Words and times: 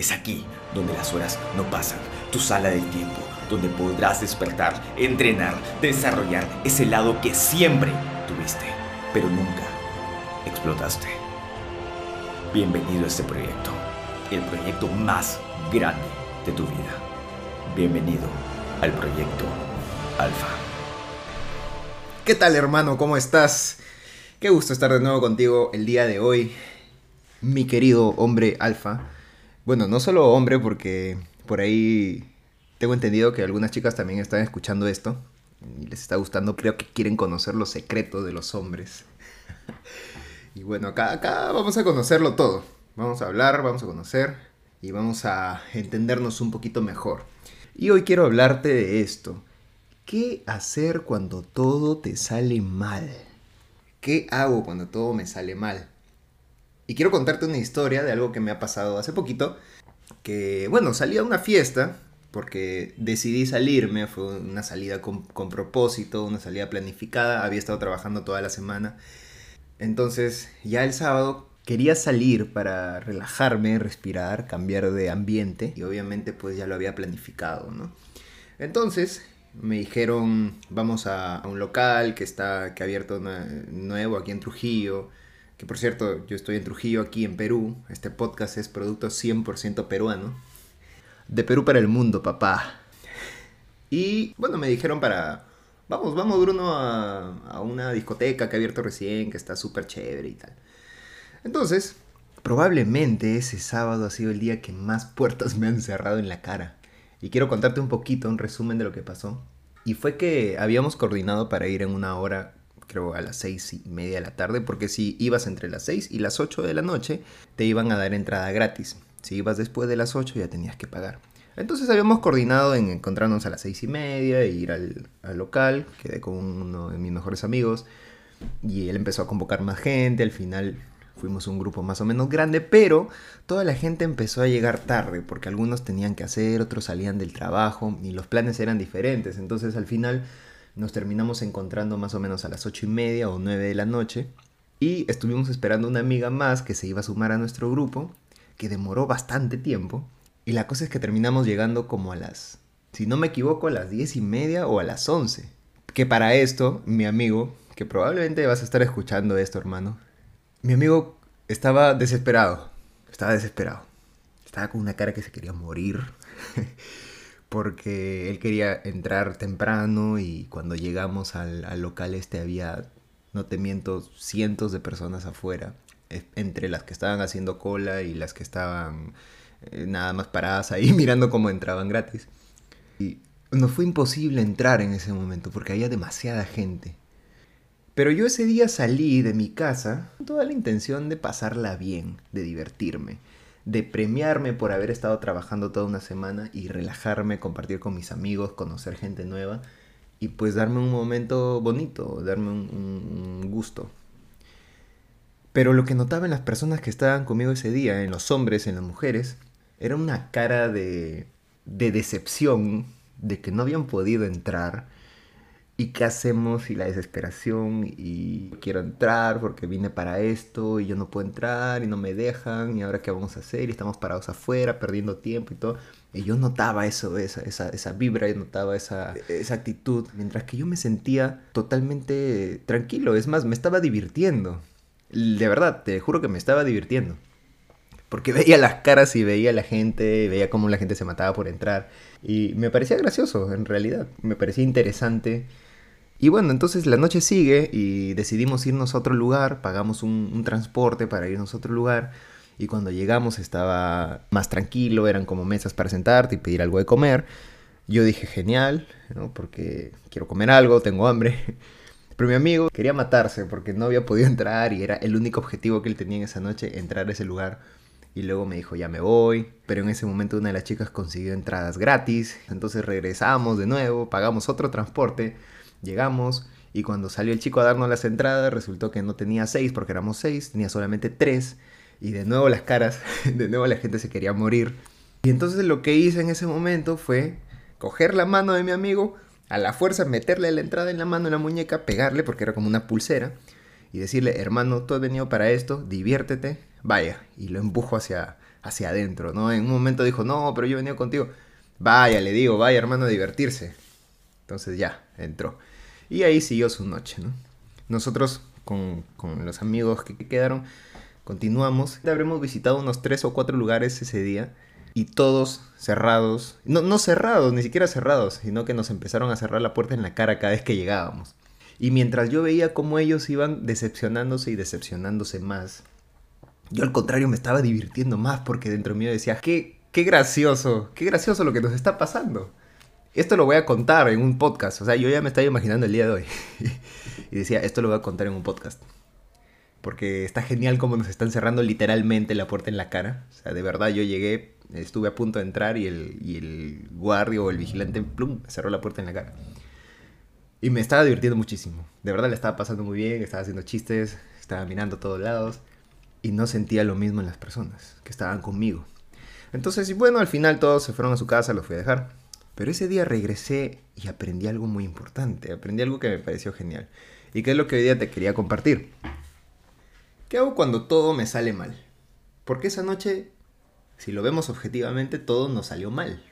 Es 0.00 0.12
aquí 0.12 0.46
donde 0.74 0.94
las 0.94 1.12
horas 1.12 1.38
no 1.58 1.68
pasan, 1.68 1.98
tu 2.32 2.38
sala 2.38 2.70
del 2.70 2.88
tiempo, 2.88 3.20
donde 3.50 3.68
podrás 3.68 4.22
despertar, 4.22 4.82
entrenar, 4.96 5.54
desarrollar 5.82 6.48
ese 6.64 6.86
lado 6.86 7.20
que 7.20 7.34
siempre 7.34 7.92
tuviste, 8.26 8.64
pero 9.12 9.28
nunca 9.28 9.62
explotaste. 10.46 11.06
Bienvenido 12.54 13.04
a 13.04 13.08
este 13.08 13.24
proyecto, 13.24 13.72
el 14.30 14.40
proyecto 14.40 14.88
más 14.88 15.38
grande 15.70 16.08
de 16.46 16.52
tu 16.52 16.62
vida. 16.62 16.96
Bienvenido 17.76 18.26
al 18.80 18.92
proyecto 18.92 19.44
Alfa. 20.16 20.48
¿Qué 22.24 22.34
tal 22.34 22.56
hermano? 22.56 22.96
¿Cómo 22.96 23.18
estás? 23.18 23.80
Qué 24.38 24.48
gusto 24.48 24.72
estar 24.72 24.90
de 24.94 25.00
nuevo 25.00 25.20
contigo 25.20 25.70
el 25.74 25.84
día 25.84 26.06
de 26.06 26.20
hoy, 26.20 26.54
mi 27.42 27.66
querido 27.66 28.14
hombre 28.16 28.56
alfa. 28.60 29.02
Bueno, 29.66 29.86
no 29.88 30.00
solo 30.00 30.32
hombre 30.32 30.58
porque 30.58 31.18
por 31.46 31.60
ahí 31.60 32.24
tengo 32.78 32.94
entendido 32.94 33.32
que 33.32 33.42
algunas 33.42 33.70
chicas 33.70 33.94
también 33.94 34.18
están 34.18 34.40
escuchando 34.40 34.86
esto 34.86 35.18
y 35.60 35.86
les 35.86 36.00
está 36.00 36.16
gustando, 36.16 36.56
creo 36.56 36.78
que 36.78 36.86
quieren 36.86 37.16
conocer 37.16 37.54
los 37.54 37.68
secretos 37.68 38.24
de 38.24 38.32
los 38.32 38.54
hombres. 38.54 39.04
y 40.54 40.62
bueno, 40.62 40.88
acá, 40.88 41.12
acá 41.12 41.52
vamos 41.52 41.76
a 41.76 41.84
conocerlo 41.84 42.36
todo. 42.36 42.64
Vamos 42.96 43.20
a 43.20 43.26
hablar, 43.26 43.62
vamos 43.62 43.82
a 43.82 43.86
conocer 43.86 44.36
y 44.80 44.92
vamos 44.92 45.26
a 45.26 45.62
entendernos 45.74 46.40
un 46.40 46.50
poquito 46.50 46.80
mejor. 46.80 47.24
Y 47.76 47.90
hoy 47.90 48.02
quiero 48.02 48.24
hablarte 48.24 48.70
de 48.70 49.02
esto. 49.02 49.42
¿Qué 50.06 50.42
hacer 50.46 51.02
cuando 51.02 51.42
todo 51.42 51.98
te 51.98 52.16
sale 52.16 52.62
mal? 52.62 53.10
¿Qué 54.00 54.26
hago 54.30 54.64
cuando 54.64 54.88
todo 54.88 55.12
me 55.12 55.26
sale 55.26 55.54
mal? 55.54 55.89
Y 56.90 56.96
quiero 56.96 57.12
contarte 57.12 57.46
una 57.46 57.56
historia 57.56 58.02
de 58.02 58.10
algo 58.10 58.32
que 58.32 58.40
me 58.40 58.50
ha 58.50 58.58
pasado 58.58 58.98
hace 58.98 59.12
poquito. 59.12 59.56
Que, 60.24 60.66
bueno, 60.66 60.92
salí 60.92 61.18
a 61.18 61.22
una 61.22 61.38
fiesta 61.38 61.98
porque 62.32 62.94
decidí 62.96 63.46
salirme. 63.46 64.08
Fue 64.08 64.40
una 64.40 64.64
salida 64.64 65.00
con, 65.00 65.22
propósito, 65.50 66.24
una 66.24 66.40
salida 66.40 66.68
planificada. 66.68 67.44
Había 67.44 67.60
estado 67.60 67.78
trabajando 67.78 68.24
toda 68.24 68.42
la 68.42 68.48
semana. 68.48 68.96
Entonces, 69.78 70.48
ya 70.64 70.82
el 70.82 70.92
sábado 70.92 71.48
quería 71.64 71.94
salir 71.94 72.52
para 72.52 72.98
relajarme, 72.98 73.78
respirar, 73.78 74.48
cambiar 74.48 74.90
de 74.90 75.10
ambiente. 75.10 75.72
Y 75.76 75.84
obviamente, 75.84 76.32
pues 76.32 76.56
ya 76.56 76.66
lo 76.66 76.74
había 76.74 76.96
planificado, 76.96 77.70
¿no? 77.70 77.92
Entonces, 78.58 79.24
me 79.54 79.78
dijeron, 79.78 80.58
vamos 80.70 81.06
a, 81.06 81.40
un 81.44 81.60
local 81.60 82.16
que 82.16 82.24
está 82.24 82.74
que 82.74 82.82
ha 82.82 82.86
abierto 82.86 83.20
nuevo 83.20 84.16
aquí 84.16 84.32
en 84.32 84.40
Trujillo 84.40 85.10
que 85.60 85.66
por 85.66 85.76
cierto, 85.76 86.26
yo 86.26 86.36
estoy 86.36 86.56
en 86.56 86.64
Trujillo, 86.64 87.02
aquí 87.02 87.26
en 87.26 87.36
Perú. 87.36 87.76
Este 87.90 88.08
podcast 88.08 88.56
es 88.56 88.66
producto 88.66 89.08
100% 89.08 89.88
peruano. 89.88 90.34
De 91.28 91.44
Perú 91.44 91.66
para 91.66 91.78
el 91.78 91.86
mundo, 91.86 92.22
papá. 92.22 92.80
Y 93.90 94.32
bueno, 94.38 94.56
me 94.56 94.68
dijeron 94.68 95.00
para... 95.00 95.44
Vamos, 95.86 96.14
vamos 96.14 96.40
Bruno 96.40 96.72
a, 96.72 97.36
a 97.46 97.60
una 97.60 97.92
discoteca 97.92 98.48
que 98.48 98.56
ha 98.56 98.58
abierto 98.58 98.80
recién, 98.80 99.30
que 99.30 99.36
está 99.36 99.54
súper 99.54 99.86
chévere 99.86 100.28
y 100.28 100.34
tal. 100.36 100.54
Entonces, 101.44 101.96
probablemente 102.42 103.36
ese 103.36 103.58
sábado 103.58 104.06
ha 104.06 104.10
sido 104.10 104.30
el 104.30 104.40
día 104.40 104.62
que 104.62 104.72
más 104.72 105.04
puertas 105.04 105.58
me 105.58 105.66
han 105.66 105.82
cerrado 105.82 106.18
en 106.18 106.30
la 106.30 106.40
cara. 106.40 106.78
Y 107.20 107.28
quiero 107.28 107.50
contarte 107.50 107.80
un 107.80 107.90
poquito, 107.90 108.30
un 108.30 108.38
resumen 108.38 108.78
de 108.78 108.84
lo 108.84 108.92
que 108.92 109.02
pasó. 109.02 109.42
Y 109.84 109.92
fue 109.92 110.16
que 110.16 110.56
habíamos 110.58 110.96
coordinado 110.96 111.50
para 111.50 111.68
ir 111.68 111.82
en 111.82 111.90
una 111.90 112.16
hora 112.16 112.54
creo 112.90 113.14
a 113.14 113.20
las 113.20 113.36
seis 113.36 113.72
y 113.72 113.88
media 113.88 114.16
de 114.16 114.22
la 114.22 114.36
tarde, 114.36 114.60
porque 114.60 114.88
si 114.88 115.16
ibas 115.20 115.46
entre 115.46 115.70
las 115.70 115.84
6 115.84 116.08
y 116.10 116.18
las 116.18 116.40
8 116.40 116.62
de 116.62 116.74
la 116.74 116.82
noche, 116.82 117.22
te 117.56 117.64
iban 117.64 117.92
a 117.92 117.96
dar 117.96 118.14
entrada 118.14 118.50
gratis. 118.50 118.96
Si 119.22 119.36
ibas 119.36 119.56
después 119.56 119.88
de 119.88 119.96
las 119.96 120.16
8 120.16 120.34
ya 120.36 120.48
tenías 120.48 120.76
que 120.76 120.86
pagar. 120.86 121.20
Entonces 121.56 121.90
habíamos 121.90 122.20
coordinado 122.20 122.74
en 122.74 122.90
encontrarnos 122.90 123.44
a 123.44 123.50
las 123.50 123.60
seis 123.60 123.82
y 123.82 123.86
media 123.86 124.40
e 124.40 124.48
ir 124.48 124.72
al, 124.72 125.08
al, 125.22 125.36
local. 125.36 125.86
Quedé 126.02 126.20
con 126.20 126.34
uno 126.34 126.90
de 126.90 126.98
mis 126.98 127.12
mejores 127.12 127.44
amigos 127.44 127.84
y 128.62 128.88
él 128.88 128.96
empezó 128.96 129.22
a 129.22 129.26
convocar 129.26 129.60
más 129.60 129.78
gente. 129.78 130.22
Al 130.22 130.30
final 130.30 130.78
fuimos 131.16 131.46
un 131.48 131.58
grupo 131.58 131.82
más 131.82 132.00
o 132.00 132.04
menos 132.04 132.28
grande, 132.28 132.60
pero 132.60 133.08
toda 133.46 133.64
la 133.64 133.74
gente 133.74 134.04
empezó 134.04 134.42
a 134.42 134.48
llegar 134.48 134.78
tarde 134.78 135.20
porque 135.20 135.48
algunos 135.48 135.84
tenían 135.84 136.14
que 136.14 136.24
hacer, 136.24 136.60
otros 136.60 136.84
salían 136.84 137.18
del 137.18 137.32
trabajo 137.32 137.98
y 138.02 138.12
los 138.12 138.26
planes 138.26 138.58
eran 138.58 138.78
diferentes. 138.78 139.36
Entonces 139.36 139.76
al 139.76 139.86
final 139.86 140.24
nos 140.76 140.92
terminamos 140.92 141.42
encontrando 141.42 141.98
más 141.98 142.14
o 142.14 142.20
menos 142.20 142.44
a 142.44 142.48
las 142.48 142.66
ocho 142.66 142.86
y 142.86 142.88
media 142.88 143.28
o 143.28 143.38
nueve 143.38 143.64
de 143.64 143.74
la 143.74 143.86
noche. 143.86 144.28
Y 144.78 145.10
estuvimos 145.10 145.48
esperando 145.48 145.88
una 145.88 146.00
amiga 146.00 146.30
más 146.30 146.62
que 146.62 146.74
se 146.74 146.86
iba 146.86 147.00
a 147.00 147.04
sumar 147.04 147.32
a 147.32 147.38
nuestro 147.38 147.70
grupo, 147.70 148.10
que 148.56 148.68
demoró 148.68 149.06
bastante 149.06 149.58
tiempo. 149.58 150.08
Y 150.44 150.52
la 150.52 150.66
cosa 150.66 150.84
es 150.84 150.90
que 150.90 150.98
terminamos 150.98 151.46
llegando 151.46 151.86
como 151.86 152.12
a 152.12 152.16
las, 152.16 152.58
si 152.92 153.06
no 153.06 153.16
me 153.16 153.26
equivoco, 153.26 153.68
a 153.68 153.70
las 153.70 153.90
diez 153.90 154.16
y 154.16 154.20
media 154.20 154.66
o 154.66 154.80
a 154.80 154.84
las 154.84 155.08
once. 155.08 155.48
Que 155.92 156.06
para 156.06 156.34
esto, 156.34 156.82
mi 156.86 157.04
amigo, 157.04 157.54
que 157.76 157.84
probablemente 157.84 158.46
vas 158.46 158.62
a 158.62 158.64
estar 158.64 158.82
escuchando 158.82 159.36
esto, 159.36 159.58
hermano, 159.58 159.98
mi 160.62 160.72
amigo 160.72 161.18
estaba 161.48 161.94
desesperado. 161.94 162.70
Estaba 163.10 163.32
desesperado. 163.32 163.82
Estaba 164.46 164.68
con 164.68 164.80
una 164.80 164.94
cara 164.94 165.12
que 165.12 165.22
se 165.22 165.30
quería 165.30 165.52
morir. 165.52 166.00
porque 167.50 168.30
él 168.30 168.38
quería 168.38 168.80
entrar 168.84 169.36
temprano 169.36 170.18
y 170.20 170.46
cuando 170.48 170.76
llegamos 170.76 171.34
al, 171.34 171.82
local 171.82 172.14
este 172.14 172.38
había, 172.38 172.88
no 173.32 173.44
te 173.44 173.58
miento, 173.58 174.02
cientos 174.16 174.70
de 174.70 174.78
personas 174.78 175.26
afuera, 175.26 175.74
entre 176.36 176.68
las 176.68 176.84
que 176.84 176.92
estaban 176.92 177.20
haciendo 177.20 177.58
cola 177.58 178.02
y 178.02 178.14
las 178.14 178.34
que 178.34 178.44
estaban 178.44 179.14
eh, 179.72 179.84
nada 179.86 180.12
más 180.12 180.28
paradas 180.28 180.70
ahí 180.70 180.92
mirando 180.94 181.28
cómo 181.28 181.50
entraban 181.50 181.88
gratis. 181.88 182.28
Y 183.00 183.18
nos 183.50 183.72
fue 183.72 183.84
imposible 183.84 184.42
entrar 184.42 184.80
en 184.80 184.92
ese 184.92 185.12
momento 185.12 185.50
porque 185.50 185.72
había 185.72 185.88
demasiada 185.88 186.44
gente. 186.44 186.94
Pero 187.96 188.12
yo 188.12 188.26
ese 188.26 188.44
día 188.44 188.68
salí 188.68 189.22
de 189.22 189.34
mi 189.34 189.50
casa 189.50 190.12
con 190.18 190.26
toda 190.26 190.44
la 190.44 190.52
intención 190.52 191.08
de 191.08 191.16
pasarla 191.16 191.76
bien, 191.76 192.22
de 192.30 192.42
divertirme 192.42 193.18
de 193.64 193.82
premiarme 193.82 194.52
por 194.52 194.72
haber 194.72 194.90
estado 194.90 195.18
trabajando 195.18 195.72
toda 195.72 195.86
una 195.86 196.00
semana 196.00 196.50
y 196.52 196.68
relajarme, 196.68 197.40
compartir 197.40 197.80
con 197.80 197.94
mis 197.94 198.12
amigos, 198.12 198.52
conocer 198.52 198.96
gente 198.96 199.24
nueva 199.24 199.62
y 200.18 200.28
pues 200.28 200.54
darme 200.54 200.78
un 200.78 200.90
momento 200.90 201.60
bonito, 201.60 202.22
darme 202.22 202.50
un, 202.50 203.50
gusto. 203.50 203.90
Pero 205.52 205.72
lo 205.72 205.84
que 205.84 205.94
notaba 205.94 206.26
en 206.26 206.30
las 206.30 206.40
personas 206.40 206.80
que 206.80 206.90
estaban 206.90 207.24
conmigo 207.24 207.52
ese 207.52 207.70
día, 207.70 208.02
en 208.02 208.10
los 208.10 208.30
hombres, 208.30 208.66
en 208.66 208.76
las 208.76 208.84
mujeres, 208.84 209.36
era 209.78 209.96
una 209.96 210.30
cara 210.30 210.68
de, 210.68 211.26
de 211.64 211.90
decepción 211.90 212.86
de 213.18 213.40
que 213.40 213.50
no 213.50 213.62
habían 213.62 213.86
podido 213.86 214.24
entrar 214.24 214.86
¿y 215.80 215.92
qué 215.92 216.04
hacemos? 216.04 216.68
Y 216.68 216.74
la 216.74 216.84
desesperación, 216.84 217.86
y 217.86 218.50
quiero 218.60 218.80
entrar 218.80 219.40
porque 219.40 219.66
vine 219.66 219.88
para 219.88 220.20
esto, 220.20 220.78
y 220.78 220.86
yo 220.86 220.94
no 220.94 221.08
puedo 221.08 221.26
entrar, 221.26 221.82
y 221.82 221.86
no 221.86 221.96
me 221.96 222.12
dejan, 222.12 222.76
y 222.76 222.82
ahora 222.82 223.00
qué 223.00 223.10
vamos 223.10 223.38
a 223.38 223.40
hacer, 223.40 223.70
y 223.70 223.72
estamos 223.72 223.96
parados 223.96 224.28
afuera, 224.28 224.78
perdiendo 224.78 225.16
tiempo 225.16 225.54
y 225.54 225.56
todo. 225.56 225.78
Y 226.12 226.22
yo 226.24 226.36
notaba 226.36 226.86
eso, 226.86 227.16
esa, 227.16 227.40
esa, 227.42 227.70
esa 227.70 227.92
vibra, 227.92 228.28
y 228.28 228.34
notaba 228.34 228.76
esa, 228.76 229.14
esa 229.28 229.54
actitud, 229.54 230.06
mientras 230.14 230.44
que 230.44 230.58
yo 230.58 230.66
me 230.66 230.76
sentía 230.76 231.44
totalmente 231.52 232.60
tranquilo, 232.66 233.16
es 233.16 233.26
más, 233.26 233.46
me 233.46 233.54
estaba 233.54 233.80
divirtiendo. 233.80 234.60
De 235.08 235.48
verdad, 235.48 235.82
te 235.82 235.98
juro 235.98 236.20
que 236.20 236.28
me 236.28 236.36
estaba 236.36 236.62
divirtiendo. 236.62 237.16
Porque 238.10 238.34
veía 238.34 238.58
las 238.58 238.82
caras 238.82 239.16
y 239.16 239.24
veía 239.24 239.52
la 239.54 239.62
gente, 239.62 240.28
veía 240.28 240.50
cómo 240.50 240.68
la 240.68 240.76
gente 240.76 240.94
se 240.94 241.06
mataba 241.06 241.32
por 241.32 241.48
entrar. 241.48 241.88
Y 242.22 242.52
me 242.56 242.68
parecía 242.68 242.98
gracioso, 242.98 243.54
en 243.54 243.64
realidad. 243.64 244.08
Me 244.20 244.36
parecía 244.36 244.64
interesante 244.64 245.46
y 246.22 246.28
bueno, 246.28 246.50
entonces 246.50 246.84
la 246.84 246.98
noche 246.98 247.22
sigue 247.22 247.70
y 247.72 248.12
decidimos 248.12 248.66
irnos 248.66 248.94
a 248.94 248.98
otro 248.98 249.14
lugar, 249.14 249.62
pagamos 249.62 250.02
un, 250.02 250.44
transporte 250.44 251.06
para 251.06 251.26
irnos 251.28 251.54
a 251.54 251.56
otro 251.56 251.72
lugar 251.72 252.12
y 252.58 252.66
cuando 252.66 252.90
llegamos 252.90 253.38
estaba 253.38 254.26
más 254.30 254.50
tranquilo, 254.50 255.08
eran 255.08 255.24
como 255.24 255.46
mesas 255.46 255.72
para 255.72 255.88
sentarte 255.88 256.34
y 256.34 256.38
pedir 256.38 256.60
algo 256.60 256.76
de 256.76 256.84
comer. 256.84 257.24
Yo 257.88 258.04
dije, 258.04 258.26
genial, 258.26 258.86
¿no? 259.14 259.32
porque 259.32 259.92
quiero 260.10 260.28
comer 260.28 260.50
algo, 260.50 260.82
tengo 260.82 261.08
hambre. 261.08 261.56
Pero 262.16 262.28
mi 262.28 262.34
amigo 262.34 262.68
quería 262.68 262.92
matarse 262.92 263.46
porque 263.46 263.72
no 263.72 263.86
había 263.86 264.04
podido 264.04 264.26
entrar 264.26 264.74
y 264.74 264.82
era 264.82 264.96
el 264.96 265.16
único 265.16 265.40
objetivo 265.40 265.80
que 265.80 265.88
él 265.88 265.96
tenía 265.96 266.18
en 266.18 266.24
esa 266.24 266.40
noche, 266.40 266.78
entrar 266.78 267.08
a 267.08 267.12
ese 267.12 267.24
lugar. 267.24 267.60
Y 268.14 268.24
luego 268.24 268.44
me 268.44 268.56
dijo, 268.56 268.76
ya 268.76 268.88
me 268.88 269.00
voy. 269.00 269.48
Pero 269.64 269.82
en 269.82 269.88
ese 269.88 270.04
momento 270.04 270.36
una 270.36 270.50
de 270.50 270.52
las 270.52 270.64
chicas 270.64 270.90
consiguió 270.90 271.32
entradas 271.32 271.78
gratis. 271.78 272.36
Entonces 272.50 272.84
regresamos 272.84 273.56
de 273.56 273.66
nuevo, 273.66 274.10
pagamos 274.10 274.50
otro 274.50 274.70
transporte 274.70 275.36
Llegamos 275.82 276.46
y 276.72 276.82
cuando 276.82 277.08
salió 277.08 277.32
el 277.32 277.40
chico 277.40 277.60
a 277.60 277.64
darnos 277.64 277.88
las 277.88 278.04
entradas 278.04 278.52
resultó 278.52 278.90
que 278.90 279.02
no 279.02 279.14
tenía 279.14 279.46
seis 279.46 279.72
porque 279.72 279.92
éramos 279.92 280.18
seis, 280.18 280.52
tenía 280.52 280.68
solamente 280.68 281.10
tres. 281.10 281.56
Y 282.00 282.12
de 282.12 282.24
nuevo 282.24 282.48
las 282.48 282.62
caras, 282.62 283.00
de 283.24 283.48
nuevo 283.48 283.66
la 283.66 283.76
gente 283.76 283.98
se 283.98 284.08
quería 284.08 284.32
morir. 284.32 284.76
Y 285.22 285.30
entonces 285.30 285.64
lo 285.64 285.82
que 285.82 285.94
hice 285.94 286.20
en 286.20 286.30
ese 286.30 286.46
momento 286.46 286.96
fue 286.96 287.36
coger 287.78 288.14
la 288.14 288.26
mano 288.26 288.52
de 288.52 288.62
mi 288.62 288.70
amigo, 288.70 289.16
a 289.48 289.58
la 289.58 289.72
fuerza 289.72 290.04
meterle 290.04 290.50
la 290.52 290.60
entrada 290.60 290.90
en 290.90 290.98
la 290.98 291.04
mano, 291.04 291.26
en 291.26 291.32
la 291.32 291.38
muñeca, 291.38 291.84
pegarle 291.84 292.22
porque 292.22 292.44
era 292.44 292.54
como 292.54 292.68
una 292.68 292.86
pulsera 292.86 293.32
y 293.92 293.98
decirle, 293.98 294.40
hermano, 294.40 294.84
tú 294.84 294.94
has 294.94 295.00
venido 295.00 295.28
para 295.28 295.50
esto, 295.50 295.82
diviértete, 295.82 296.58
vaya. 296.82 297.20
Y 297.36 297.48
lo 297.48 297.58
empujo 297.58 297.96
hacia, 297.96 298.36
hacia 298.62 298.90
adentro, 298.90 299.32
¿no? 299.32 299.52
En 299.52 299.62
un 299.62 299.70
momento 299.70 300.04
dijo, 300.04 300.24
no, 300.24 300.52
pero 300.54 300.66
yo 300.66 300.74
he 300.74 300.76
venido 300.76 300.96
contigo. 300.96 301.28
Vaya, 301.78 302.20
le 302.20 302.32
digo, 302.32 302.58
vaya 302.58 302.78
hermano 302.78 303.06
divertirse. 303.06 303.74
Entonces 304.50 304.76
ya, 304.78 305.04
entró. 305.16 305.56
Y 306.08 306.24
ahí 306.24 306.40
siguió 306.40 306.68
su 306.68 306.84
noche, 306.84 307.22
¿no? 307.22 307.32
Nosotros 307.88 308.42
con, 308.64 309.04
con 309.16 309.46
los 309.46 309.62
amigos 309.62 310.02
que, 310.02 310.16
que 310.16 310.26
quedaron, 310.26 310.64
continuamos. 311.22 312.00
Habremos 312.04 312.40
visitado 312.40 312.80
unos 312.80 313.00
tres 313.00 313.24
o 313.24 313.32
cuatro 313.32 313.56
lugares 313.56 314.02
ese 314.02 314.20
día 314.24 314.52
y 314.92 315.04
todos 315.04 315.62
cerrados. 315.78 316.58
No, 316.64 316.82
no 316.82 316.98
cerrados, 316.98 317.52
ni 317.52 317.62
siquiera 317.62 317.86
cerrados, 317.86 318.40
sino 318.42 318.64
que 318.64 318.74
nos 318.74 318.90
empezaron 318.90 319.30
a 319.30 319.36
cerrar 319.36 319.62
la 319.62 319.72
puerta 319.72 319.94
en 319.94 320.02
la 320.02 320.14
cara 320.14 320.40
cada 320.40 320.50
vez 320.52 320.62
que 320.62 320.74
llegábamos. 320.74 321.36
Y 321.78 321.92
mientras 321.92 322.28
yo 322.28 322.42
veía 322.42 322.74
cómo 322.74 322.98
ellos 322.98 323.30
iban 323.30 323.66
decepcionándose 323.66 324.50
y 324.50 324.56
decepcionándose 324.56 325.38
más, 325.38 325.84
yo 326.70 326.82
al 326.82 326.90
contrario 326.90 327.28
me 327.28 327.36
estaba 327.36 327.62
divirtiendo 327.62 328.18
más 328.18 328.40
porque 328.40 328.68
dentro 328.68 328.96
mío 328.96 329.12
decía, 329.12 329.36
qué, 329.36 329.78
qué 329.92 330.02
gracioso, 330.02 330.90
qué 330.96 331.04
gracioso 331.04 331.44
lo 331.44 331.52
que 331.52 331.60
nos 331.60 331.72
está 331.72 331.98
pasando. 331.98 332.50
Esto 333.12 333.36
lo 333.36 333.44
voy 333.44 333.56
a 333.56 333.66
contar 333.66 334.08
en 334.08 334.22
un 334.22 334.38
podcast, 334.38 334.80
o 334.82 334.84
sea, 334.84 334.94
yo 334.94 335.08
ya 335.08 335.20
me 335.20 335.28
estaba 335.28 335.44
imaginando 335.44 335.84
el 335.86 335.92
día 335.92 336.06
de 336.06 336.12
hoy. 336.12 336.24
y 337.32 337.36
decía, 337.36 337.58
esto 337.60 337.82
lo 337.82 337.88
voy 337.88 337.98
a 337.98 338.02
contar 338.02 338.28
en 338.28 338.34
un 338.34 338.44
podcast. 338.44 338.80
Porque 339.80 340.24
está 340.24 340.42
genial 340.42 340.78
cómo 340.78 340.96
nos 340.96 341.08
están 341.08 341.32
cerrando 341.32 341.64
literalmente 341.64 342.36
la 342.36 342.46
puerta 342.46 342.70
en 342.70 342.76
la 342.76 342.88
cara. 342.88 343.26
O 343.30 343.32
sea, 343.32 343.52
de 343.52 343.62
verdad 343.62 343.88
yo 343.88 344.04
llegué, 344.04 344.54
estuve 344.72 345.08
a 345.08 345.16
punto 345.16 345.40
de 345.40 345.44
entrar 345.44 345.76
y 345.76 345.88
el, 345.88 346.18
y 346.20 346.36
el 346.36 346.88
guardia 346.92 347.42
o 347.42 347.50
el 347.50 347.58
vigilante, 347.58 348.00
plum, 348.00 348.42
cerró 348.46 348.70
la 348.70 348.80
puerta 348.80 349.00
en 349.02 349.06
la 349.06 349.12
cara. 349.12 349.34
Y 350.60 350.70
me 350.70 350.80
estaba 350.80 351.02
divirtiendo 351.02 351.34
muchísimo. 351.34 351.84
De 352.04 352.12
verdad 352.12 352.28
le 352.28 352.36
estaba 352.36 352.56
pasando 352.56 352.84
muy 352.84 352.96
bien, 352.96 353.22
estaba 353.22 353.40
haciendo 353.40 353.62
chistes, 353.62 354.18
estaba 354.38 354.64
mirando 354.66 354.96
a 354.96 355.00
todos 355.00 355.18
lados. 355.18 355.58
Y 356.22 356.30
no 356.30 356.46
sentía 356.46 356.84
lo 356.84 356.94
mismo 356.94 357.20
en 357.20 357.26
las 357.26 357.38
personas 357.38 357.96
que 358.04 358.10
estaban 358.10 358.40
conmigo. 358.40 358.84
Entonces, 359.52 359.88
y 359.88 359.94
bueno, 359.94 360.20
al 360.20 360.28
final 360.28 360.60
todos 360.60 360.84
se 360.84 360.92
fueron 360.92 361.12
a 361.12 361.16
su 361.16 361.26
casa, 361.26 361.54
los 361.54 361.66
fui 361.66 361.74
a 361.74 361.78
dejar. 361.78 362.20
Pero 362.54 362.70
ese 362.70 362.88
día 362.88 363.04
regresé 363.04 363.80
y 363.96 364.08
aprendí 364.08 364.46
algo 364.46 364.66
muy 364.66 364.84
importante. 364.84 365.52
Aprendí 365.52 365.82
algo 365.82 365.98
que 365.98 366.08
me 366.08 366.18
pareció 366.18 366.52
genial. 366.52 366.88
Y 367.32 367.42
que 367.42 367.52
es 367.52 367.56
lo 367.56 367.66
que 367.66 367.76
hoy 367.76 367.82
día 367.82 367.98
te 367.98 368.10
quería 368.10 368.34
compartir. 368.34 368.92
¿Qué 370.28 370.38
hago 370.38 370.54
cuando 370.54 370.84
todo 370.84 371.12
me 371.14 371.26
sale 371.26 371.52
mal? 371.52 371.84
Porque 372.44 372.68
esa 372.68 372.82
noche, 372.82 373.30
si 373.96 374.12
lo 374.12 374.22
vemos 374.22 374.48
objetivamente, 374.48 375.18
todo 375.18 375.48
nos 375.48 375.66
salió 375.66 375.90
mal. 375.90 376.22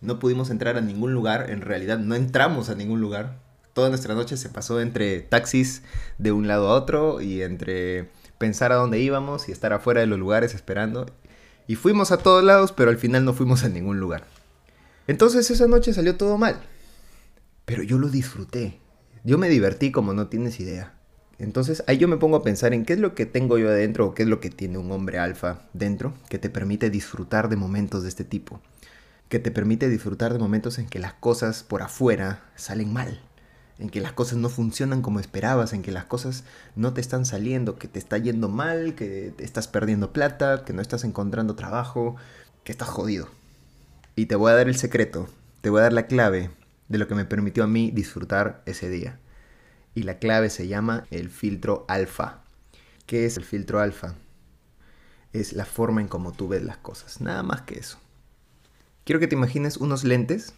No 0.00 0.18
pudimos 0.18 0.50
entrar 0.50 0.76
a 0.76 0.80
ningún 0.80 1.12
lugar, 1.14 1.50
en 1.50 1.62
realidad 1.62 1.98
no 1.98 2.14
entramos 2.14 2.68
a 2.68 2.74
ningún 2.74 3.00
lugar. 3.00 3.40
Toda 3.72 3.88
nuestra 3.88 4.14
noche 4.14 4.36
se 4.36 4.48
pasó 4.48 4.80
entre 4.80 5.20
taxis 5.20 5.82
de 6.18 6.32
un 6.32 6.48
lado 6.48 6.68
a 6.68 6.74
otro 6.74 7.20
y 7.20 7.42
entre 7.42 8.08
pensar 8.38 8.72
a 8.72 8.76
dónde 8.76 9.00
íbamos 9.00 9.48
y 9.48 9.52
estar 9.52 9.72
afuera 9.72 10.00
de 10.00 10.06
los 10.06 10.18
lugares 10.18 10.54
esperando. 10.54 11.06
Y 11.66 11.74
fuimos 11.76 12.12
a 12.12 12.18
todos 12.18 12.44
lados, 12.44 12.72
pero 12.72 12.90
al 12.90 12.98
final 12.98 13.24
no 13.24 13.32
fuimos 13.32 13.64
a 13.64 13.68
ningún 13.68 13.98
lugar. 13.98 14.24
Entonces 15.06 15.50
esa 15.50 15.66
noche 15.66 15.92
salió 15.92 16.16
todo 16.16 16.38
mal. 16.38 16.60
Pero 17.64 17.82
yo 17.82 17.98
lo 17.98 18.08
disfruté. 18.08 18.80
Yo 19.24 19.38
me 19.38 19.48
divertí 19.48 19.92
como 19.92 20.12
no 20.12 20.28
tienes 20.28 20.60
idea. 20.60 20.94
Entonces 21.38 21.84
ahí 21.86 21.98
yo 21.98 22.08
me 22.08 22.16
pongo 22.16 22.36
a 22.36 22.42
pensar 22.42 22.72
en 22.72 22.84
qué 22.84 22.94
es 22.94 22.98
lo 22.98 23.14
que 23.14 23.26
tengo 23.26 23.58
yo 23.58 23.68
adentro 23.68 24.06
o 24.06 24.14
qué 24.14 24.22
es 24.22 24.28
lo 24.28 24.40
que 24.40 24.50
tiene 24.50 24.78
un 24.78 24.90
hombre 24.90 25.18
alfa 25.18 25.68
dentro 25.74 26.14
que 26.28 26.38
te 26.38 26.48
permite 26.48 26.88
disfrutar 26.90 27.48
de 27.48 27.56
momentos 27.56 28.02
de 28.02 28.08
este 28.08 28.24
tipo. 28.24 28.60
Que 29.28 29.38
te 29.38 29.50
permite 29.50 29.88
disfrutar 29.88 30.32
de 30.32 30.38
momentos 30.38 30.78
en 30.78 30.86
que 30.86 30.98
las 30.98 31.12
cosas 31.14 31.62
por 31.62 31.82
afuera 31.82 32.44
salen 32.54 32.92
mal. 32.92 33.20
En 33.78 33.90
que 33.90 34.00
las 34.00 34.12
cosas 34.12 34.38
no 34.38 34.48
funcionan 34.48 35.02
como 35.02 35.20
esperabas, 35.20 35.74
en 35.74 35.82
que 35.82 35.92
las 35.92 36.04
cosas 36.04 36.44
no 36.74 36.94
te 36.94 37.02
están 37.02 37.26
saliendo, 37.26 37.76
que 37.76 37.88
te 37.88 37.98
está 37.98 38.16
yendo 38.16 38.48
mal, 38.48 38.94
que 38.94 39.34
estás 39.38 39.68
perdiendo 39.68 40.12
plata, 40.12 40.64
que 40.64 40.72
no 40.72 40.80
estás 40.80 41.04
encontrando 41.04 41.56
trabajo, 41.56 42.16
que 42.64 42.72
estás 42.72 42.88
jodido. 42.88 43.28
Y 44.18 44.26
te 44.26 44.34
voy 44.34 44.50
a 44.50 44.54
dar 44.54 44.66
el 44.66 44.76
secreto, 44.76 45.28
te 45.60 45.68
voy 45.68 45.80
a 45.80 45.82
dar 45.82 45.92
la 45.92 46.06
clave 46.06 46.50
de 46.88 46.96
lo 46.96 47.06
que 47.06 47.14
me 47.14 47.26
permitió 47.26 47.64
a 47.64 47.66
mí 47.66 47.90
disfrutar 47.90 48.62
ese 48.64 48.88
día. 48.88 49.20
Y 49.94 50.04
la 50.04 50.18
clave 50.18 50.48
se 50.48 50.68
llama 50.68 51.04
el 51.10 51.28
filtro 51.28 51.84
alfa. 51.86 52.42
¿Qué 53.04 53.26
es 53.26 53.36
el 53.36 53.44
filtro 53.44 53.78
alfa? 53.78 54.14
Es 55.34 55.52
la 55.52 55.66
forma 55.66 56.00
en 56.00 56.08
cómo 56.08 56.32
tú 56.32 56.48
ves 56.48 56.62
las 56.62 56.78
cosas, 56.78 57.20
nada 57.20 57.42
más 57.42 57.60
que 57.62 57.78
eso. 57.78 57.98
Quiero 59.04 59.20
que 59.20 59.28
te 59.28 59.34
imagines 59.34 59.76
unos 59.76 60.02
lentes 60.02 60.54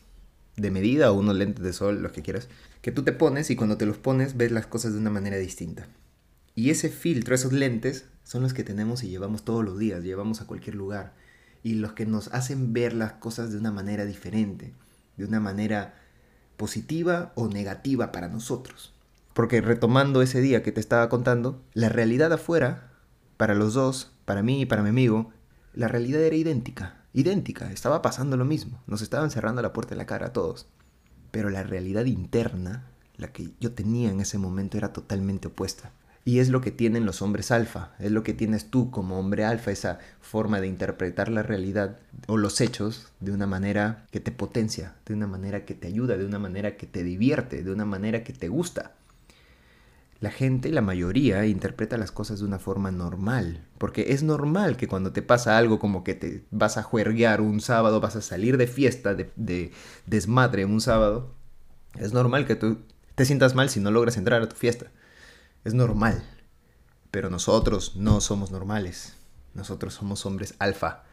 de 0.56 0.70
medida 0.70 1.10
o 1.10 1.18
unos 1.18 1.34
lentes 1.34 1.64
de 1.64 1.72
sol, 1.72 2.00
los 2.00 2.12
que 2.12 2.22
quieras, 2.22 2.48
que 2.80 2.92
tú 2.92 3.02
te 3.02 3.12
pones 3.12 3.50
y 3.50 3.56
cuando 3.56 3.76
te 3.76 3.86
los 3.86 3.98
pones 3.98 4.36
ves 4.36 4.52
las 4.52 4.68
cosas 4.68 4.92
de 4.92 5.00
una 5.00 5.10
manera 5.10 5.36
distinta. 5.36 5.88
Y 6.54 6.70
ese 6.70 6.90
filtro, 6.90 7.34
esos 7.34 7.52
lentes, 7.52 8.06
son 8.22 8.44
los 8.44 8.54
que 8.54 8.62
tenemos 8.62 9.02
y 9.02 9.08
llevamos 9.08 9.44
todos 9.44 9.64
los 9.64 9.80
días, 9.80 10.04
llevamos 10.04 10.40
a 10.40 10.46
cualquier 10.46 10.76
lugar 10.76 11.12
y 11.68 11.74
los 11.74 11.92
que 11.92 12.06
nos 12.06 12.28
hacen 12.28 12.72
ver 12.72 12.94
las 12.94 13.12
cosas 13.12 13.52
de 13.52 13.58
una 13.58 13.70
manera 13.70 14.06
diferente, 14.06 14.72
de 15.18 15.24
una 15.26 15.38
manera 15.38 15.96
positiva 16.56 17.32
o 17.34 17.46
negativa 17.48 18.10
para 18.10 18.28
nosotros. 18.28 18.94
Porque 19.34 19.60
retomando 19.60 20.22
ese 20.22 20.40
día 20.40 20.62
que 20.62 20.72
te 20.72 20.80
estaba 20.80 21.10
contando, 21.10 21.62
la 21.74 21.90
realidad 21.90 22.32
afuera, 22.32 22.90
para 23.36 23.54
los 23.54 23.74
dos, 23.74 24.12
para 24.24 24.42
mí 24.42 24.62
y 24.62 24.64
para 24.64 24.82
mi 24.82 24.88
amigo, 24.88 25.30
la 25.74 25.88
realidad 25.88 26.22
era 26.22 26.36
idéntica, 26.36 27.04
idéntica, 27.12 27.70
estaba 27.70 28.00
pasando 28.00 28.38
lo 28.38 28.46
mismo, 28.46 28.82
nos 28.86 29.02
estaban 29.02 29.30
cerrando 29.30 29.60
la 29.60 29.74
puerta 29.74 29.92
en 29.92 29.98
la 29.98 30.06
cara 30.06 30.28
a 30.28 30.32
todos. 30.32 30.68
Pero 31.30 31.50
la 31.50 31.64
realidad 31.64 32.06
interna, 32.06 32.86
la 33.18 33.30
que 33.30 33.50
yo 33.60 33.72
tenía 33.72 34.10
en 34.10 34.20
ese 34.20 34.38
momento, 34.38 34.78
era 34.78 34.94
totalmente 34.94 35.48
opuesta. 35.48 35.92
Y 36.28 36.40
es 36.40 36.50
lo 36.50 36.60
que 36.60 36.70
tienen 36.70 37.06
los 37.06 37.22
hombres 37.22 37.50
alfa, 37.50 37.92
es 37.98 38.12
lo 38.12 38.22
que 38.22 38.34
tienes 38.34 38.66
tú 38.66 38.90
como 38.90 39.18
hombre 39.18 39.46
alfa, 39.46 39.70
esa 39.70 39.98
forma 40.20 40.60
de 40.60 40.66
interpretar 40.66 41.30
la 41.30 41.42
realidad 41.42 42.00
o 42.26 42.36
los 42.36 42.60
hechos 42.60 43.08
de 43.20 43.32
una 43.32 43.46
manera 43.46 44.04
que 44.10 44.20
te 44.20 44.30
potencia, 44.30 44.94
de 45.06 45.14
una 45.14 45.26
manera 45.26 45.64
que 45.64 45.72
te 45.72 45.88
ayuda, 45.88 46.18
de 46.18 46.26
una 46.26 46.38
manera 46.38 46.76
que 46.76 46.86
te 46.86 47.02
divierte, 47.02 47.62
de 47.62 47.72
una 47.72 47.86
manera 47.86 48.24
que 48.24 48.34
te 48.34 48.48
gusta. 48.48 48.92
La 50.20 50.30
gente, 50.30 50.70
la 50.70 50.82
mayoría, 50.82 51.46
interpreta 51.46 51.96
las 51.96 52.12
cosas 52.12 52.40
de 52.40 52.44
una 52.44 52.58
forma 52.58 52.90
normal, 52.90 53.64
porque 53.78 54.12
es 54.12 54.22
normal 54.22 54.76
que 54.76 54.86
cuando 54.86 55.12
te 55.12 55.22
pasa 55.22 55.56
algo 55.56 55.78
como 55.78 56.04
que 56.04 56.14
te 56.14 56.44
vas 56.50 56.76
a 56.76 56.82
juerguear 56.82 57.40
un 57.40 57.62
sábado, 57.62 58.02
vas 58.02 58.16
a 58.16 58.20
salir 58.20 58.58
de 58.58 58.66
fiesta, 58.66 59.14
de, 59.14 59.30
de 59.36 59.72
desmadre 60.04 60.66
un 60.66 60.82
sábado, 60.82 61.32
es 61.98 62.12
normal 62.12 62.46
que 62.46 62.54
tú 62.54 62.80
te 63.14 63.24
sientas 63.24 63.54
mal 63.54 63.70
si 63.70 63.80
no 63.80 63.90
logras 63.90 64.18
entrar 64.18 64.42
a 64.42 64.48
tu 64.50 64.56
fiesta 64.56 64.90
es 65.64 65.74
normal. 65.74 66.22
Pero 67.10 67.30
nosotros 67.30 67.96
no 67.96 68.20
somos 68.20 68.50
normales. 68.50 69.14
Nosotros 69.54 69.94
somos 69.94 70.26
hombres 70.26 70.54
alfa. 70.58 71.04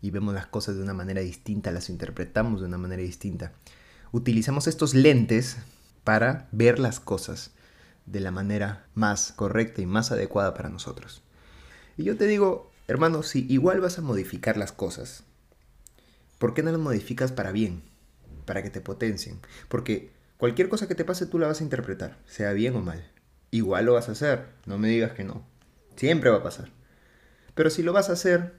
Y 0.00 0.10
vemos 0.10 0.34
las 0.34 0.46
cosas 0.46 0.76
de 0.76 0.82
una 0.82 0.94
manera 0.94 1.22
distinta, 1.22 1.70
las 1.70 1.88
interpretamos 1.88 2.60
de 2.60 2.66
una 2.66 2.78
manera 2.78 3.02
distinta. 3.02 3.52
Utilizamos 4.12 4.66
estos 4.66 4.94
lentes 4.94 5.56
para 6.04 6.48
ver 6.52 6.78
las 6.78 7.00
cosas 7.00 7.52
de 8.04 8.20
la 8.20 8.30
manera 8.30 8.86
más 8.94 9.32
correcta 9.32 9.80
y 9.80 9.86
más 9.86 10.12
adecuada 10.12 10.52
para 10.52 10.68
nosotros. 10.68 11.22
Y 11.96 12.04
yo 12.04 12.18
te 12.18 12.26
digo, 12.26 12.70
hermano, 12.86 13.22
si 13.22 13.46
igual 13.48 13.80
vas 13.80 13.98
a 13.98 14.02
modificar 14.02 14.58
las 14.58 14.72
cosas, 14.72 15.24
¿por 16.38 16.52
qué 16.52 16.62
no 16.62 16.70
las 16.70 16.80
modificas 16.80 17.32
para 17.32 17.50
bien? 17.50 17.82
Para 18.44 18.62
que 18.62 18.68
te 18.68 18.82
potencien. 18.82 19.40
Porque 19.68 20.12
cualquier 20.36 20.68
cosa 20.68 20.86
que 20.86 20.94
te 20.94 21.06
pase 21.06 21.24
tú 21.24 21.38
la 21.38 21.46
vas 21.46 21.60
a 21.62 21.64
interpretar, 21.64 22.18
sea 22.26 22.52
bien 22.52 22.76
o 22.76 22.82
mal 22.82 23.13
igual 23.56 23.86
lo 23.86 23.94
vas 23.94 24.08
a 24.08 24.12
hacer. 24.12 24.48
No 24.66 24.78
me 24.78 24.88
digas 24.88 25.12
que 25.12 25.22
no. 25.22 25.46
Siempre 25.94 26.30
va 26.30 26.38
a 26.38 26.42
pasar. 26.42 26.70
Pero 27.54 27.70
si 27.70 27.84
lo 27.84 27.92
vas 27.92 28.10
a 28.10 28.14
hacer, 28.14 28.54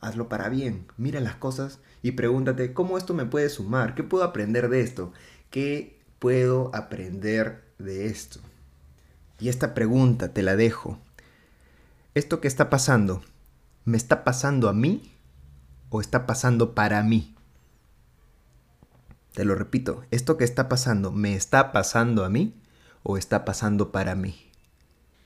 hazlo 0.00 0.28
para 0.28 0.48
bien. 0.48 0.88
Mira 0.96 1.20
las 1.20 1.36
cosas 1.36 1.78
y 2.02 2.12
pregúntate 2.12 2.72
cómo 2.72 2.98
esto 2.98 3.14
me 3.14 3.26
puede 3.26 3.48
sumar. 3.48 3.94
¿Qué 3.94 4.02
puedo 4.02 4.24
aprender 4.24 4.68
de 4.68 4.80
esto? 4.80 5.12
¿Qué 5.50 6.00
puedo 6.18 6.74
aprender 6.74 7.62
de 7.78 8.06
esto? 8.06 8.40
Y 9.38 9.50
esta 9.50 9.72
pregunta 9.72 10.32
te 10.32 10.42
la 10.42 10.56
dejo. 10.56 10.98
¿Esto 12.14 12.40
que 12.40 12.48
está 12.48 12.70
pasando, 12.70 13.22
me 13.84 13.96
está 13.96 14.24
pasando 14.24 14.68
a 14.68 14.72
mí 14.72 15.14
o 15.90 16.00
está 16.00 16.26
pasando 16.26 16.74
para 16.74 17.04
mí? 17.04 17.36
Te 19.32 19.44
lo 19.44 19.54
repito, 19.54 20.04
¿esto 20.10 20.36
que 20.36 20.42
está 20.42 20.68
pasando, 20.68 21.12
me 21.12 21.36
está 21.36 21.70
pasando 21.70 22.24
a 22.24 22.28
mí 22.28 22.60
o 23.02 23.16
está 23.16 23.44
pasando 23.44 23.92
para 23.92 24.14
mí? 24.14 24.50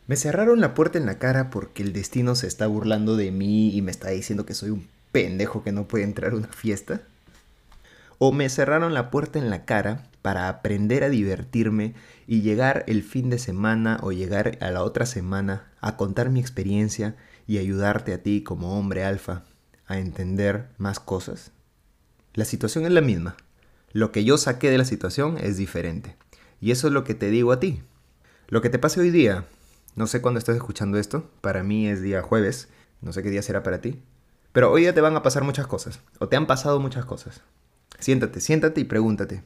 ¿Me 0.07 0.17
cerraron 0.17 0.61
la 0.61 0.75
puerta 0.75 0.99
en 0.99 1.07
la 1.07 1.19
cara 1.19 1.49
porque 1.49 1.83
el 1.83 1.93
destino 1.93 2.35
se 2.35 2.47
está 2.47 2.67
burlando 2.67 3.17
de 3.17 3.31
mí 3.31 3.75
y 3.75 3.81
me 3.81 3.91
está 3.91 4.11
diciendo 4.11 4.45
que 4.45 4.55
soy 4.55 4.71
un 4.71 4.87
pendejo 5.13 5.63
que 5.63 5.73
no 5.73 5.89
puede 5.89 6.05
entrar 6.05 6.33
a 6.33 6.37
una 6.37 6.49
fiesta? 6.49 7.03
¿O 8.19 8.31
me 8.31 8.49
cerraron 8.49 8.93
la 8.93 9.11
puerta 9.11 9.39
en 9.39 9.49
la 9.49 9.65
cara 9.65 10.07
para 10.21 10.49
aprender 10.49 11.05
a 11.05 11.09
divertirme 11.09 11.95
y 12.27 12.43
llegar 12.43 12.85
el 12.87 13.03
fin 13.03 13.31
de 13.31 13.39
semana 13.39 13.99
o 14.03 14.13
llegar 14.13 14.59
a 14.61 14.71
la 14.71 14.83
otra 14.83 15.07
semana 15.07 15.73
a 15.81 15.97
contar 15.97 16.31
mi 16.31 16.41
experiencia 16.41 17.17
y 17.47 17.59
ayudarte 17.59 18.13
a 18.13 18.23
ti 18.23 18.43
como 18.43 18.79
hombre 18.79 19.05
alfa 19.05 19.43
a 19.87 19.99
entender 19.99 20.69
más 20.77 21.01
cosas? 21.01 21.51
La 22.35 22.45
situación 22.45 22.85
es 22.85 22.93
la 22.93 23.01
misma. 23.01 23.37
Lo 23.93 24.13
que 24.13 24.25
yo 24.25 24.39
saqué 24.39 24.71
de 24.71 24.79
la 24.79 24.85
situación 24.85 25.39
es 25.39 25.57
diferente. 25.57 26.17
Y 26.65 26.71
eso 26.71 26.87
es 26.87 26.95
lo 26.95 27.05
que 27.05 27.13
te 27.13 27.29
digo 27.29 27.53
a 27.53 27.61
ti. 27.61 27.83
Lo 28.49 28.63
que 28.63 28.71
te 28.71 28.79
pase 28.79 28.99
hoy 28.99 29.11
día, 29.11 29.45
no 29.97 30.07
sé 30.07 30.23
cuándo 30.23 30.39
estás 30.39 30.57
escuchando 30.57 30.97
esto, 30.97 31.31
para 31.43 31.63
mí 31.63 31.87
es 31.89 32.01
día 32.01 32.23
jueves, 32.23 32.69
no 33.03 33.13
sé 33.13 33.23
qué 33.23 33.29
día 33.29 33.43
será 33.43 33.63
para 33.63 33.83
ti, 33.83 34.03
Pero 34.53 34.73
hoy 34.73 34.85
ya 34.85 34.95
te 34.95 35.03
van 35.03 35.15
a 35.15 35.23
pasar 35.23 35.45
muchas 35.45 35.67
cosas, 35.67 36.01
o 36.21 36.29
te 36.31 36.37
han 36.37 36.47
pasado 36.47 36.81
muchas 36.81 37.05
cosas. 37.05 37.43
Siéntate, 37.99 38.41
siéntate 38.41 38.81
y 38.81 38.85
pregúntate, 38.85 39.43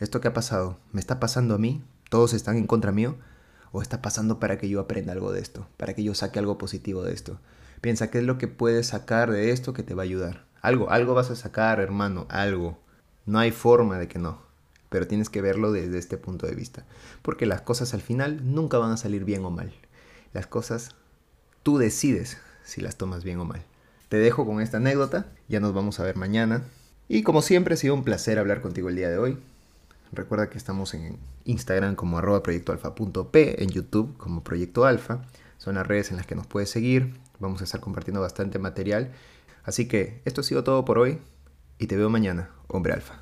¿esto 0.00 0.22
qué 0.22 0.28
ha 0.28 0.32
pasado? 0.32 0.78
¿Me 0.92 1.00
está 1.00 1.20
pasando 1.20 1.56
a 1.56 1.58
mí? 1.58 1.84
¿Todos 2.08 2.32
están 2.32 2.56
en 2.56 2.66
contra 2.66 2.90
mío? 2.90 3.16
¿O 3.70 3.82
está 3.82 4.00
pasando 4.00 4.40
para 4.40 4.56
que 4.56 4.70
yo 4.70 4.80
aprenda 4.80 5.12
algo 5.12 5.30
de 5.30 5.40
esto? 5.40 5.68
¿Para 5.76 5.92
que 5.92 6.02
yo 6.02 6.14
saque 6.14 6.38
algo 6.38 6.56
positivo 6.56 7.02
de 7.02 7.12
esto? 7.12 7.38
Piensa 7.82 8.10
qué 8.10 8.20
es 8.20 8.24
lo 8.24 8.38
que 8.38 8.48
puedes 8.48 8.86
sacar 8.86 9.30
de 9.30 9.50
esto 9.50 9.74
que 9.74 9.82
te 9.82 9.92
va 9.92 10.04
a 10.04 10.08
ayudar. 10.08 10.46
Algo, 10.62 10.88
algo 10.90 11.12
vas 11.12 11.30
a 11.30 11.36
sacar, 11.36 11.80
hermano, 11.80 12.24
algo. 12.30 12.78
No 13.26 13.38
hay 13.40 13.50
forma 13.50 13.98
de 13.98 14.08
que 14.08 14.18
no. 14.18 14.51
Pero 14.92 15.08
tienes 15.08 15.30
que 15.30 15.40
verlo 15.40 15.72
desde 15.72 15.98
este 15.98 16.18
punto 16.18 16.46
de 16.46 16.54
vista. 16.54 16.84
Porque 17.22 17.46
las 17.46 17.62
cosas 17.62 17.94
al 17.94 18.02
final 18.02 18.54
nunca 18.54 18.76
van 18.78 18.92
a 18.92 18.98
salir 18.98 19.24
bien 19.24 19.42
o 19.44 19.50
mal. 19.50 19.72
Las 20.34 20.46
cosas 20.46 20.90
tú 21.62 21.78
decides 21.78 22.36
si 22.62 22.82
las 22.82 22.96
tomas 22.96 23.24
bien 23.24 23.40
o 23.40 23.46
mal. 23.46 23.64
Te 24.10 24.18
dejo 24.18 24.44
con 24.44 24.60
esta 24.60 24.76
anécdota, 24.76 25.26
ya 25.48 25.58
nos 25.58 25.72
vamos 25.72 25.98
a 25.98 26.04
ver 26.04 26.16
mañana. 26.16 26.62
Y 27.08 27.22
como 27.22 27.40
siempre 27.40 27.74
ha 27.74 27.78
sido 27.78 27.94
un 27.94 28.04
placer 28.04 28.38
hablar 28.38 28.60
contigo 28.60 28.90
el 28.90 28.96
día 28.96 29.08
de 29.08 29.16
hoy. 29.16 29.38
Recuerda 30.12 30.50
que 30.50 30.58
estamos 30.58 30.92
en 30.92 31.16
Instagram 31.46 31.94
como 31.94 32.18
arroba 32.18 32.42
proyectoalfa.p, 32.42 33.62
en 33.62 33.70
YouTube 33.70 34.14
como 34.18 34.44
Proyecto 34.44 34.84
Alfa. 34.84 35.22
Son 35.56 35.76
las 35.76 35.86
redes 35.86 36.10
en 36.10 36.18
las 36.18 36.26
que 36.26 36.34
nos 36.34 36.46
puedes 36.46 36.68
seguir. 36.68 37.14
Vamos 37.40 37.62
a 37.62 37.64
estar 37.64 37.80
compartiendo 37.80 38.20
bastante 38.20 38.58
material. 38.58 39.10
Así 39.64 39.88
que 39.88 40.20
esto 40.26 40.42
ha 40.42 40.44
sido 40.44 40.64
todo 40.64 40.84
por 40.84 40.98
hoy 40.98 41.18
y 41.78 41.86
te 41.86 41.96
veo 41.96 42.10
mañana, 42.10 42.50
hombre 42.68 42.92
alfa. 42.92 43.21